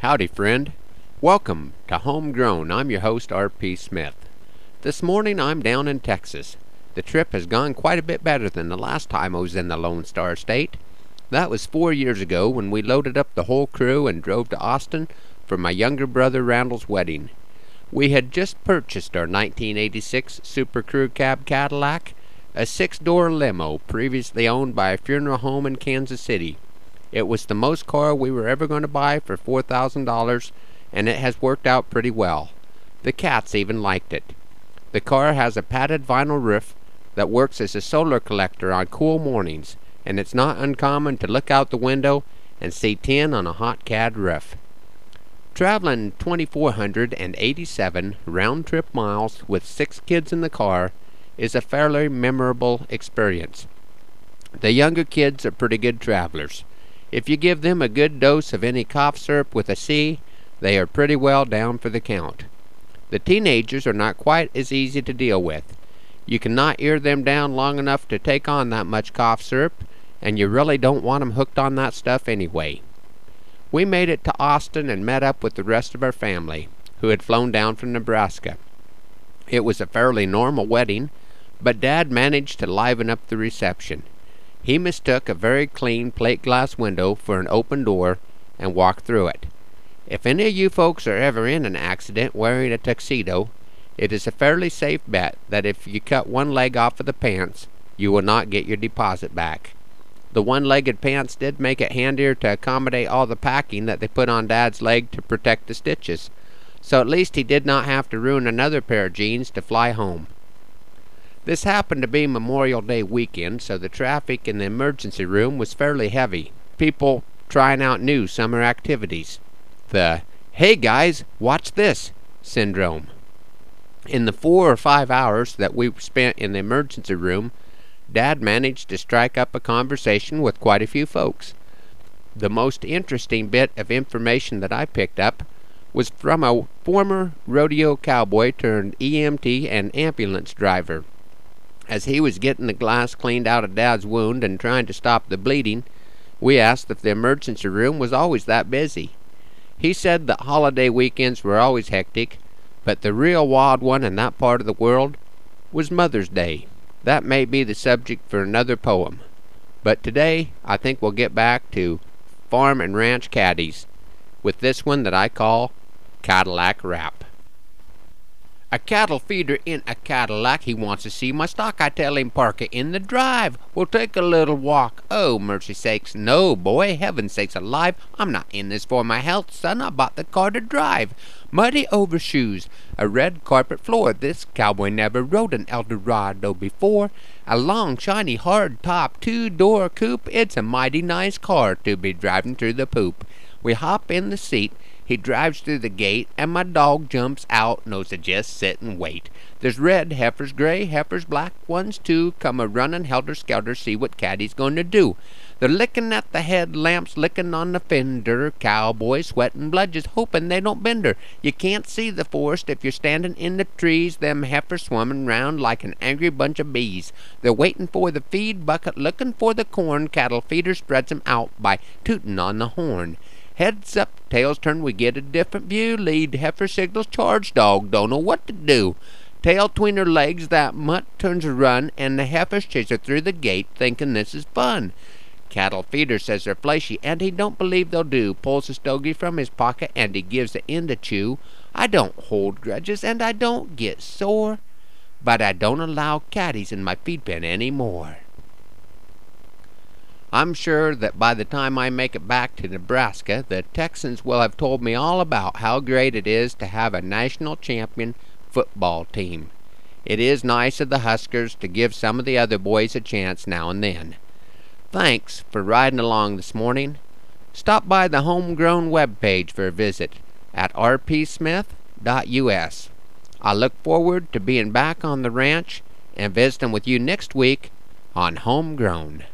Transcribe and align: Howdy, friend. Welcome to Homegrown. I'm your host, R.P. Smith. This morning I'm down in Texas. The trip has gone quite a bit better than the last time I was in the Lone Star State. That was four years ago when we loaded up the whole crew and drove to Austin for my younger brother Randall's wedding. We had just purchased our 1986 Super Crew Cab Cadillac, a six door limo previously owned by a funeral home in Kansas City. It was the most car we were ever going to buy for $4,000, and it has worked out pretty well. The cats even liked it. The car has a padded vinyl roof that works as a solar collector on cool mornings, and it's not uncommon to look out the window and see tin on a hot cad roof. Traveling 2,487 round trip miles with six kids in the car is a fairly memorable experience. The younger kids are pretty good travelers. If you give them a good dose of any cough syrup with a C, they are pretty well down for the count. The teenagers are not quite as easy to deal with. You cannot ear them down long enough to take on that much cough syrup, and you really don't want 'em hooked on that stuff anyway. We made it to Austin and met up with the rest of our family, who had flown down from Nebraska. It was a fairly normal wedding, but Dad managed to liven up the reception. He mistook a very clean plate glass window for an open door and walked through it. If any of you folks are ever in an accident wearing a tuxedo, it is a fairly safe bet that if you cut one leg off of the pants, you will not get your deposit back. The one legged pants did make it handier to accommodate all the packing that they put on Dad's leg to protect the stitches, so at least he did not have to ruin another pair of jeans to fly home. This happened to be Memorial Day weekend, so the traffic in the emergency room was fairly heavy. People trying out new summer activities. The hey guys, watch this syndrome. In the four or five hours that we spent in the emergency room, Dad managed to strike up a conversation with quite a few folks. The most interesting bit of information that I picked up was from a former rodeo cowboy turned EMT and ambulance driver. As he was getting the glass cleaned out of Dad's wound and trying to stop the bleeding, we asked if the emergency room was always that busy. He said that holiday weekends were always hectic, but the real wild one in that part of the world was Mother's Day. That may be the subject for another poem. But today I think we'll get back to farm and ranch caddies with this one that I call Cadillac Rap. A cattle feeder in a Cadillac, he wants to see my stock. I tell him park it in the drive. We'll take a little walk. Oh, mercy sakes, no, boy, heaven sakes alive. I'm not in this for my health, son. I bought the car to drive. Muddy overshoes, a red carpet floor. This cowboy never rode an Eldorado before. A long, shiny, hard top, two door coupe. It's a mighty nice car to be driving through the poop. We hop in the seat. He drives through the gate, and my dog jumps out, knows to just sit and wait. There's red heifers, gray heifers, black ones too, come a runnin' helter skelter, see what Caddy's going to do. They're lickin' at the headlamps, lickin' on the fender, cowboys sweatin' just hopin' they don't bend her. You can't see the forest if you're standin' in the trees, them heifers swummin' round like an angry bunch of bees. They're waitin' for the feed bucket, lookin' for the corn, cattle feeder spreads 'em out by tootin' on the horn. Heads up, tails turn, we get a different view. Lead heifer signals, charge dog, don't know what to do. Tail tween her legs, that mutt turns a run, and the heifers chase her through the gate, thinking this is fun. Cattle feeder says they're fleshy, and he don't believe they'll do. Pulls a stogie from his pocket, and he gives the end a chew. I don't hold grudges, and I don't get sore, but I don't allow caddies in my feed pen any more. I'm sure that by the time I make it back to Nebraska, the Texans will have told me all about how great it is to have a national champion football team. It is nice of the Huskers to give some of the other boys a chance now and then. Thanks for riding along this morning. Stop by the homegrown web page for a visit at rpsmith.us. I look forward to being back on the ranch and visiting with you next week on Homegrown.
Howdy, 0.00 0.28
friend. 0.28 0.72
Welcome 1.20 1.74
to 1.88 1.98
Homegrown. 1.98 2.72
I'm 2.72 2.90
your 2.90 3.00
host, 3.00 3.30
R.P. 3.30 3.76
Smith. 3.76 4.14
This 4.80 5.02
morning 5.02 5.38
I'm 5.38 5.60
down 5.60 5.86
in 5.86 6.00
Texas. 6.00 6.56
The 6.94 7.02
trip 7.02 7.34
has 7.34 7.44
gone 7.44 7.74
quite 7.74 7.98
a 7.98 8.02
bit 8.02 8.24
better 8.24 8.48
than 8.48 8.70
the 8.70 8.78
last 8.78 9.10
time 9.10 9.36
I 9.36 9.40
was 9.40 9.54
in 9.54 9.68
the 9.68 9.76
Lone 9.76 10.06
Star 10.06 10.36
State. 10.36 10.78
That 11.28 11.50
was 11.50 11.66
four 11.66 11.92
years 11.92 12.22
ago 12.22 12.48
when 12.48 12.70
we 12.70 12.80
loaded 12.80 13.18
up 13.18 13.28
the 13.34 13.44
whole 13.44 13.66
crew 13.66 14.06
and 14.06 14.22
drove 14.22 14.48
to 14.48 14.58
Austin 14.58 15.06
for 15.46 15.58
my 15.58 15.70
younger 15.70 16.06
brother 16.06 16.42
Randall's 16.42 16.88
wedding. 16.88 17.28
We 17.92 18.08
had 18.08 18.32
just 18.32 18.64
purchased 18.64 19.14
our 19.14 19.24
1986 19.24 20.40
Super 20.42 20.80
Crew 20.80 21.10
Cab 21.10 21.44
Cadillac, 21.44 22.14
a 22.54 22.64
six 22.64 22.98
door 22.98 23.30
limo 23.30 23.76
previously 23.86 24.48
owned 24.48 24.74
by 24.74 24.92
a 24.92 24.96
funeral 24.96 25.36
home 25.36 25.66
in 25.66 25.76
Kansas 25.76 26.22
City. 26.22 26.56
It 27.12 27.26
was 27.26 27.46
the 27.46 27.54
most 27.54 27.86
car 27.86 28.14
we 28.14 28.30
were 28.30 28.46
ever 28.46 28.66
going 28.66 28.82
to 28.82 28.88
buy 28.88 29.18
for 29.20 29.36
$4,000, 29.36 30.52
and 30.92 31.08
it 31.08 31.18
has 31.18 31.42
worked 31.42 31.66
out 31.66 31.90
pretty 31.90 32.10
well. 32.10 32.50
The 33.02 33.12
cats 33.12 33.54
even 33.54 33.82
liked 33.82 34.12
it. 34.12 34.24
The 34.92 35.00
car 35.00 35.32
has 35.32 35.56
a 35.56 35.62
padded 35.62 36.06
vinyl 36.06 36.42
roof 36.42 36.74
that 37.14 37.30
works 37.30 37.60
as 37.60 37.74
a 37.74 37.80
solar 37.80 38.20
collector 38.20 38.72
on 38.72 38.86
cool 38.86 39.18
mornings, 39.18 39.76
and 40.04 40.20
it's 40.20 40.34
not 40.34 40.58
uncommon 40.58 41.18
to 41.18 41.26
look 41.26 41.50
out 41.50 41.70
the 41.70 41.76
window 41.76 42.22
and 42.60 42.72
see 42.72 42.94
tin 42.94 43.34
on 43.34 43.46
a 43.46 43.52
hot 43.52 43.84
cad 43.84 44.16
roof. 44.16 44.54
Traveling 45.54 46.12
2,487 46.18 48.16
round 48.24 48.66
trip 48.66 48.86
miles 48.94 49.42
with 49.48 49.64
six 49.64 50.00
kids 50.06 50.32
in 50.32 50.40
the 50.42 50.50
car 50.50 50.92
is 51.36 51.54
a 51.54 51.60
fairly 51.60 52.08
memorable 52.08 52.86
experience. 52.88 53.66
The 54.58 54.72
younger 54.72 55.04
kids 55.04 55.44
are 55.46 55.50
pretty 55.50 55.78
good 55.78 56.00
travelers. 56.00 56.64
If 57.12 57.28
you 57.28 57.36
give 57.36 57.62
them 57.62 57.82
a 57.82 57.88
good 57.88 58.20
dose 58.20 58.52
of 58.52 58.62
any 58.62 58.84
cough 58.84 59.18
syrup 59.18 59.54
with 59.54 59.68
a 59.68 59.76
C, 59.76 60.20
they 60.60 60.78
are 60.78 60.86
pretty 60.86 61.16
well 61.16 61.44
down 61.44 61.78
for 61.78 61.88
the 61.88 62.00
count. 62.00 62.44
The 63.10 63.18
teenagers 63.18 63.86
are 63.86 63.92
not 63.92 64.16
quite 64.16 64.50
as 64.54 64.70
easy 64.70 65.02
to 65.02 65.12
deal 65.12 65.42
with. 65.42 65.76
You 66.26 66.38
cannot 66.38 66.80
ear 66.80 67.00
them 67.00 67.24
down 67.24 67.56
long 67.56 67.80
enough 67.80 68.06
to 68.08 68.18
take 68.18 68.48
on 68.48 68.70
that 68.70 68.86
much 68.86 69.12
cough 69.12 69.42
syrup, 69.42 69.84
and 70.22 70.38
you 70.38 70.46
really 70.46 70.78
don't 70.78 71.02
want 71.02 71.22
'em 71.22 71.32
hooked 71.32 71.58
on 71.58 71.74
that 71.74 71.94
stuff 71.94 72.28
anyway. 72.28 72.80
We 73.72 73.84
made 73.84 74.08
it 74.08 74.22
to 74.24 74.34
Austin 74.38 74.88
and 74.88 75.04
met 75.04 75.24
up 75.24 75.42
with 75.42 75.54
the 75.54 75.64
rest 75.64 75.96
of 75.96 76.04
our 76.04 76.12
family, 76.12 76.68
who 77.00 77.08
had 77.08 77.22
flown 77.22 77.50
down 77.50 77.74
from 77.74 77.92
Nebraska. 77.92 78.56
It 79.48 79.64
was 79.64 79.80
a 79.80 79.86
fairly 79.86 80.26
normal 80.26 80.66
wedding, 80.66 81.10
but 81.60 81.80
Dad 81.80 82.12
managed 82.12 82.60
to 82.60 82.66
liven 82.66 83.10
up 83.10 83.26
the 83.26 83.36
reception. 83.36 84.04
He 84.62 84.78
mistook 84.78 85.28
a 85.28 85.34
very 85.34 85.66
clean 85.66 86.10
plate 86.10 86.42
glass 86.42 86.76
window 86.76 87.14
for 87.14 87.40
an 87.40 87.48
open 87.50 87.84
door 87.84 88.18
and 88.58 88.74
walked 88.74 89.04
through 89.04 89.28
it. 89.28 89.46
If 90.06 90.26
any 90.26 90.46
of 90.48 90.54
you 90.54 90.68
folks 90.68 91.06
are 91.06 91.16
ever 91.16 91.46
in 91.46 91.64
an 91.64 91.76
accident 91.76 92.34
wearing 92.34 92.72
a 92.72 92.78
tuxedo, 92.78 93.48
it 93.96 94.12
is 94.12 94.26
a 94.26 94.32
fairly 94.32 94.68
safe 94.68 95.00
bet 95.06 95.36
that 95.48 95.64
if 95.64 95.86
you 95.86 96.00
cut 96.00 96.26
one 96.26 96.52
leg 96.52 96.76
off 96.76 97.00
of 97.00 97.06
the 97.06 97.12
pants, 97.12 97.68
you 97.96 98.10
will 98.10 98.22
not 98.22 98.50
get 98.50 98.66
your 98.66 98.76
deposit 98.76 99.34
back. 99.34 99.72
The 100.32 100.42
one 100.42 100.64
legged 100.64 101.00
pants 101.00 101.34
did 101.34 101.58
make 101.58 101.80
it 101.80 101.92
handier 101.92 102.34
to 102.36 102.52
accommodate 102.52 103.08
all 103.08 103.26
the 103.26 103.36
packing 103.36 103.86
that 103.86 104.00
they 104.00 104.08
put 104.08 104.28
on 104.28 104.46
Dad's 104.46 104.80
leg 104.80 105.10
to 105.12 105.22
protect 105.22 105.66
the 105.66 105.74
stitches, 105.74 106.30
so 106.80 107.00
at 107.00 107.08
least 107.08 107.36
he 107.36 107.42
did 107.42 107.66
not 107.66 107.84
have 107.84 108.08
to 108.10 108.18
ruin 108.18 108.46
another 108.46 108.80
pair 108.80 109.06
of 109.06 109.12
jeans 109.12 109.50
to 109.50 109.62
fly 109.62 109.90
home. 109.90 110.28
This 111.46 111.64
happened 111.64 112.02
to 112.02 112.08
be 112.08 112.26
Memorial 112.26 112.82
Day 112.82 113.02
weekend, 113.02 113.62
so 113.62 113.78
the 113.78 113.88
traffic 113.88 114.46
in 114.46 114.58
the 114.58 114.66
emergency 114.66 115.24
room 115.24 115.56
was 115.56 115.72
fairly 115.72 116.10
heavy. 116.10 116.52
People 116.76 117.24
trying 117.48 117.80
out 117.80 118.02
new 118.02 118.26
summer 118.26 118.62
activities. 118.62 119.40
The 119.88 120.20
hey 120.52 120.76
guys, 120.76 121.24
watch 121.38 121.72
this 121.72 122.12
syndrome. 122.42 123.06
In 124.06 124.26
the 124.26 124.34
four 124.34 124.70
or 124.70 124.76
five 124.76 125.10
hours 125.10 125.56
that 125.56 125.74
we 125.74 125.90
spent 125.98 126.38
in 126.38 126.52
the 126.52 126.58
emergency 126.58 127.14
room, 127.14 127.52
Dad 128.12 128.42
managed 128.42 128.90
to 128.90 128.98
strike 128.98 129.38
up 129.38 129.54
a 129.54 129.60
conversation 129.60 130.42
with 130.42 130.60
quite 130.60 130.82
a 130.82 130.86
few 130.86 131.06
folks. 131.06 131.54
The 132.36 132.50
most 132.50 132.84
interesting 132.84 133.48
bit 133.48 133.70
of 133.78 133.90
information 133.90 134.60
that 134.60 134.72
I 134.72 134.84
picked 134.84 135.18
up 135.18 135.42
was 135.94 136.10
from 136.10 136.44
a 136.44 136.68
former 136.84 137.32
rodeo 137.46 137.96
cowboy 137.96 138.52
turned 138.52 138.98
EMT 138.98 139.68
and 139.70 139.94
ambulance 139.96 140.52
driver. 140.52 141.04
As 141.90 142.04
he 142.04 142.20
was 142.20 142.38
getting 142.38 142.68
the 142.68 142.72
glass 142.72 143.16
cleaned 143.16 143.48
out 143.48 143.64
of 143.64 143.74
Dad's 143.74 144.06
wound 144.06 144.44
and 144.44 144.60
trying 144.60 144.86
to 144.86 144.92
stop 144.92 145.28
the 145.28 145.36
bleeding, 145.36 145.82
we 146.40 146.56
asked 146.56 146.88
if 146.88 147.02
the 147.02 147.10
emergency 147.10 147.66
room 147.66 147.98
was 147.98 148.12
always 148.12 148.44
that 148.44 148.70
busy. 148.70 149.10
He 149.76 149.92
said 149.92 150.28
that 150.28 150.42
holiday 150.42 150.88
weekends 150.88 151.42
were 151.42 151.58
always 151.58 151.88
hectic, 151.88 152.38
but 152.84 153.02
the 153.02 153.12
real 153.12 153.48
wild 153.48 153.80
one 153.80 154.04
in 154.04 154.14
that 154.14 154.38
part 154.38 154.60
of 154.60 154.68
the 154.68 154.72
world 154.72 155.16
was 155.72 155.90
Mother's 155.90 156.28
Day. 156.28 156.68
That 157.02 157.24
may 157.24 157.44
be 157.44 157.64
the 157.64 157.74
subject 157.74 158.30
for 158.30 158.40
another 158.40 158.76
poem. 158.76 159.18
But 159.82 160.04
today 160.04 160.52
I 160.64 160.76
think 160.76 161.02
we'll 161.02 161.10
get 161.10 161.34
back 161.34 161.72
to 161.72 161.98
farm 162.48 162.80
and 162.80 162.96
ranch 162.96 163.32
caddies 163.32 163.88
with 164.44 164.60
this 164.60 164.86
one 164.86 165.02
that 165.02 165.14
I 165.14 165.28
call 165.28 165.72
Cadillac 166.22 166.84
Rap. 166.84 167.19
A 168.72 168.78
cattle 168.78 169.18
feeder 169.18 169.58
in 169.66 169.82
a 169.84 169.96
Cadillac, 169.96 170.62
he 170.62 170.74
wants 170.74 171.02
to 171.02 171.10
see 171.10 171.32
my 171.32 171.46
stock. 171.46 171.80
I 171.80 171.88
tell 171.88 172.16
him 172.16 172.30
park 172.30 172.62
it 172.62 172.68
in 172.70 172.92
the 172.92 173.00
drive. 173.00 173.58
We'll 173.74 173.86
take 173.86 174.14
a 174.14 174.22
little 174.22 174.54
walk. 174.54 175.02
Oh, 175.10 175.40
mercy 175.40 175.74
sakes, 175.74 176.14
no, 176.14 176.54
boy, 176.54 176.96
heaven 176.96 177.28
sakes 177.28 177.56
alive. 177.56 177.96
I'm 178.16 178.30
not 178.30 178.46
in 178.52 178.68
this 178.68 178.84
for 178.84 179.02
my 179.02 179.18
health, 179.18 179.52
son. 179.52 179.82
I 179.82 179.90
bought 179.90 180.14
the 180.14 180.22
car 180.22 180.52
to 180.52 180.60
drive. 180.60 181.14
Muddy 181.50 181.88
overshoes, 181.88 182.68
a 182.96 183.08
red 183.08 183.42
carpet 183.42 183.80
floor. 183.80 184.12
This 184.12 184.44
cowboy 184.54 184.90
never 184.90 185.24
rode 185.24 185.52
an 185.52 185.66
Eldorado 185.68 186.54
before. 186.54 187.10
A 187.48 187.58
long, 187.58 187.96
shiny, 187.96 188.36
hard 188.36 188.84
top, 188.84 189.18
two 189.20 189.50
door 189.50 189.88
coupe. 189.88 190.28
It's 190.30 190.56
a 190.56 190.62
mighty 190.62 191.02
nice 191.02 191.38
car 191.38 191.74
to 191.74 191.96
be 191.96 192.12
driving 192.12 192.54
through 192.54 192.74
the 192.74 192.86
poop. 192.86 193.26
We 193.62 193.74
hop 193.74 194.10
in 194.10 194.30
the 194.30 194.38
seat. 194.38 194.72
He 195.04 195.16
drives 195.16 195.60
through 195.60 195.80
the 195.80 195.88
gate, 195.88 196.28
and 196.38 196.52
my 196.52 196.62
dog 196.62 197.10
jumps 197.10 197.44
out, 197.50 197.84
knows 197.84 198.08
to 198.08 198.16
just 198.16 198.56
sit 198.56 198.80
and 198.80 198.96
wait. 198.96 199.28
There's 199.58 199.78
red 199.78 200.12
heifers, 200.12 200.52
gray 200.52 200.84
heifers, 200.84 201.24
black 201.24 201.52
ones 201.66 201.98
too, 201.98 202.32
come 202.38 202.60
a 202.60 202.68
runnin' 202.68 203.04
helter 203.04 203.34
skelter, 203.34 203.74
see 203.74 203.96
what 203.96 204.16
Caddy's 204.16 204.54
going 204.54 204.76
to 204.76 204.84
do. 204.84 205.16
They're 205.58 205.68
lickin' 205.68 206.12
at 206.12 206.32
the 206.32 206.42
headlamps, 206.42 207.16
lickin' 207.16 207.52
on 207.52 207.72
the 207.72 207.80
fender, 207.80 208.52
cowboys 208.60 209.26
sweatin' 209.26 209.72
just 209.90 210.06
hopin' 210.06 210.48
they 210.48 210.60
don't 210.60 210.82
bend 210.82 211.04
her. 211.04 211.16
You 211.42 211.52
can't 211.52 211.88
see 211.88 212.08
the 212.10 212.24
forest 212.24 212.70
if 212.70 212.84
you're 212.84 212.92
standin' 212.92 213.34
in 213.34 213.56
the 213.56 213.66
trees, 213.76 214.18
them 214.18 214.44
heifers 214.44 214.84
swummin' 214.84 215.26
round 215.26 215.60
like 215.60 215.82
an 215.82 215.96
angry 216.00 216.30
bunch 216.30 216.60
of 216.60 216.72
bees. 216.72 217.12
They're 217.42 217.52
waitin' 217.52 217.88
for 217.88 218.12
the 218.12 218.22
feed 218.30 218.64
bucket, 218.64 218.96
lookin' 218.96 219.34
for 219.34 219.54
the 219.54 219.64
corn, 219.64 220.08
cattle 220.08 220.40
feeder 220.40 220.74
spreads 220.74 221.10
'em 221.10 221.20
out 221.26 221.50
by 221.58 221.78
tootin' 222.04 222.38
on 222.38 222.58
the 222.58 222.68
horn. 222.68 223.16
Heads 223.60 223.94
up, 223.94 224.18
tails 224.30 224.58
turn, 224.58 224.82
we 224.82 224.94
get 224.94 225.18
a 225.18 225.20
different 225.20 225.66
view. 225.66 225.94
Lead 225.94 226.34
heifer 226.34 226.66
signals, 226.66 227.06
charge 227.08 227.52
dog, 227.52 227.90
don't 227.90 228.08
know 228.08 228.16
what 228.16 228.46
to 228.46 228.54
do. 228.54 228.96
Tail 229.42 229.68
tween 229.68 229.98
her 229.98 230.06
legs, 230.06 230.48
that 230.48 230.74
mutt 230.74 231.04
turns 231.18 231.44
a 231.44 231.52
run, 231.52 231.90
and 231.98 232.18
the 232.18 232.24
heifers 232.24 232.64
chase 232.64 232.88
her 232.88 232.96
through 232.96 233.20
the 233.20 233.32
gate, 233.32 233.66
thinking 233.74 234.14
this 234.14 234.34
is 234.34 234.46
fun. 234.54 234.94
Cattle 235.50 235.82
feeder 235.82 236.18
says 236.18 236.44
they're 236.44 236.54
fleshy, 236.54 236.98
and 237.02 237.20
he 237.20 237.30
don't 237.30 237.58
believe 237.58 237.90
they'll 237.90 238.02
do. 238.02 238.32
Pulls 238.32 238.70
a 238.70 238.72
stogie 238.72 239.12
from 239.12 239.36
his 239.36 239.50
pocket, 239.50 239.90
and 239.94 240.14
he 240.14 240.22
gives 240.22 240.52
the 240.52 240.62
end 240.66 240.90
a 240.90 240.96
chew. 240.96 241.36
I 241.74 241.86
don't 241.86 242.18
hold 242.18 242.62
grudges, 242.62 243.04
and 243.04 243.20
I 243.20 243.32
don't 243.32 243.76
get 243.76 244.00
sore, 244.00 244.58
but 245.22 245.42
I 245.42 245.52
don't 245.52 245.80
allow 245.80 246.20
caddies 246.30 246.72
in 246.72 246.82
my 246.82 246.94
feed 247.04 247.26
pen 247.26 247.44
any 247.44 247.70
more. 247.70 248.20
I'm 250.32 250.54
sure 250.54 250.94
that 250.94 251.18
by 251.18 251.34
the 251.34 251.44
time 251.44 251.76
I 251.76 251.90
make 251.90 252.14
it 252.14 252.28
back 252.28 252.54
to 252.56 252.68
Nebraska, 252.68 253.44
the 253.48 253.62
Texans 253.74 254.24
will 254.24 254.40
have 254.40 254.56
told 254.56 254.80
me 254.80 254.94
all 254.94 255.20
about 255.20 255.56
how 255.56 255.80
great 255.80 256.14
it 256.14 256.28
is 256.28 256.54
to 256.54 256.66
have 256.66 256.94
a 256.94 257.02
national 257.02 257.56
champion 257.56 258.14
football 258.48 259.06
team. 259.06 259.50
It 260.04 260.20
is 260.20 260.44
nice 260.44 260.80
of 260.80 260.88
the 260.88 261.00
Huskers 261.00 261.56
to 261.56 261.66
give 261.66 261.94
some 261.94 262.20
of 262.20 262.24
the 262.24 262.38
other 262.38 262.58
boys 262.58 262.94
a 262.94 263.00
chance 263.00 263.48
now 263.48 263.70
and 263.70 263.82
then. 263.82 264.14
Thanks 264.92 265.44
for 265.50 265.62
riding 265.62 265.98
along 265.98 266.36
this 266.36 266.54
morning. 266.54 266.98
Stop 267.52 267.88
by 267.88 268.06
the 268.06 268.22
homegrown 268.22 268.90
web 268.90 269.20
page 269.20 269.52
for 269.52 269.66
a 269.66 269.72
visit 269.72 270.14
at 270.54 270.72
rpsmith.us. 270.74 272.88
I 273.42 273.54
look 273.54 273.72
forward 273.82 274.32
to 274.32 274.40
being 274.40 274.70
back 274.70 275.04
on 275.04 275.22
the 275.22 275.30
ranch 275.30 275.82
and 276.16 276.34
visiting 276.34 276.70
with 276.70 276.86
you 276.86 276.98
next 276.98 277.34
week 277.34 277.72
on 278.14 278.36
Homegrown. 278.36 279.24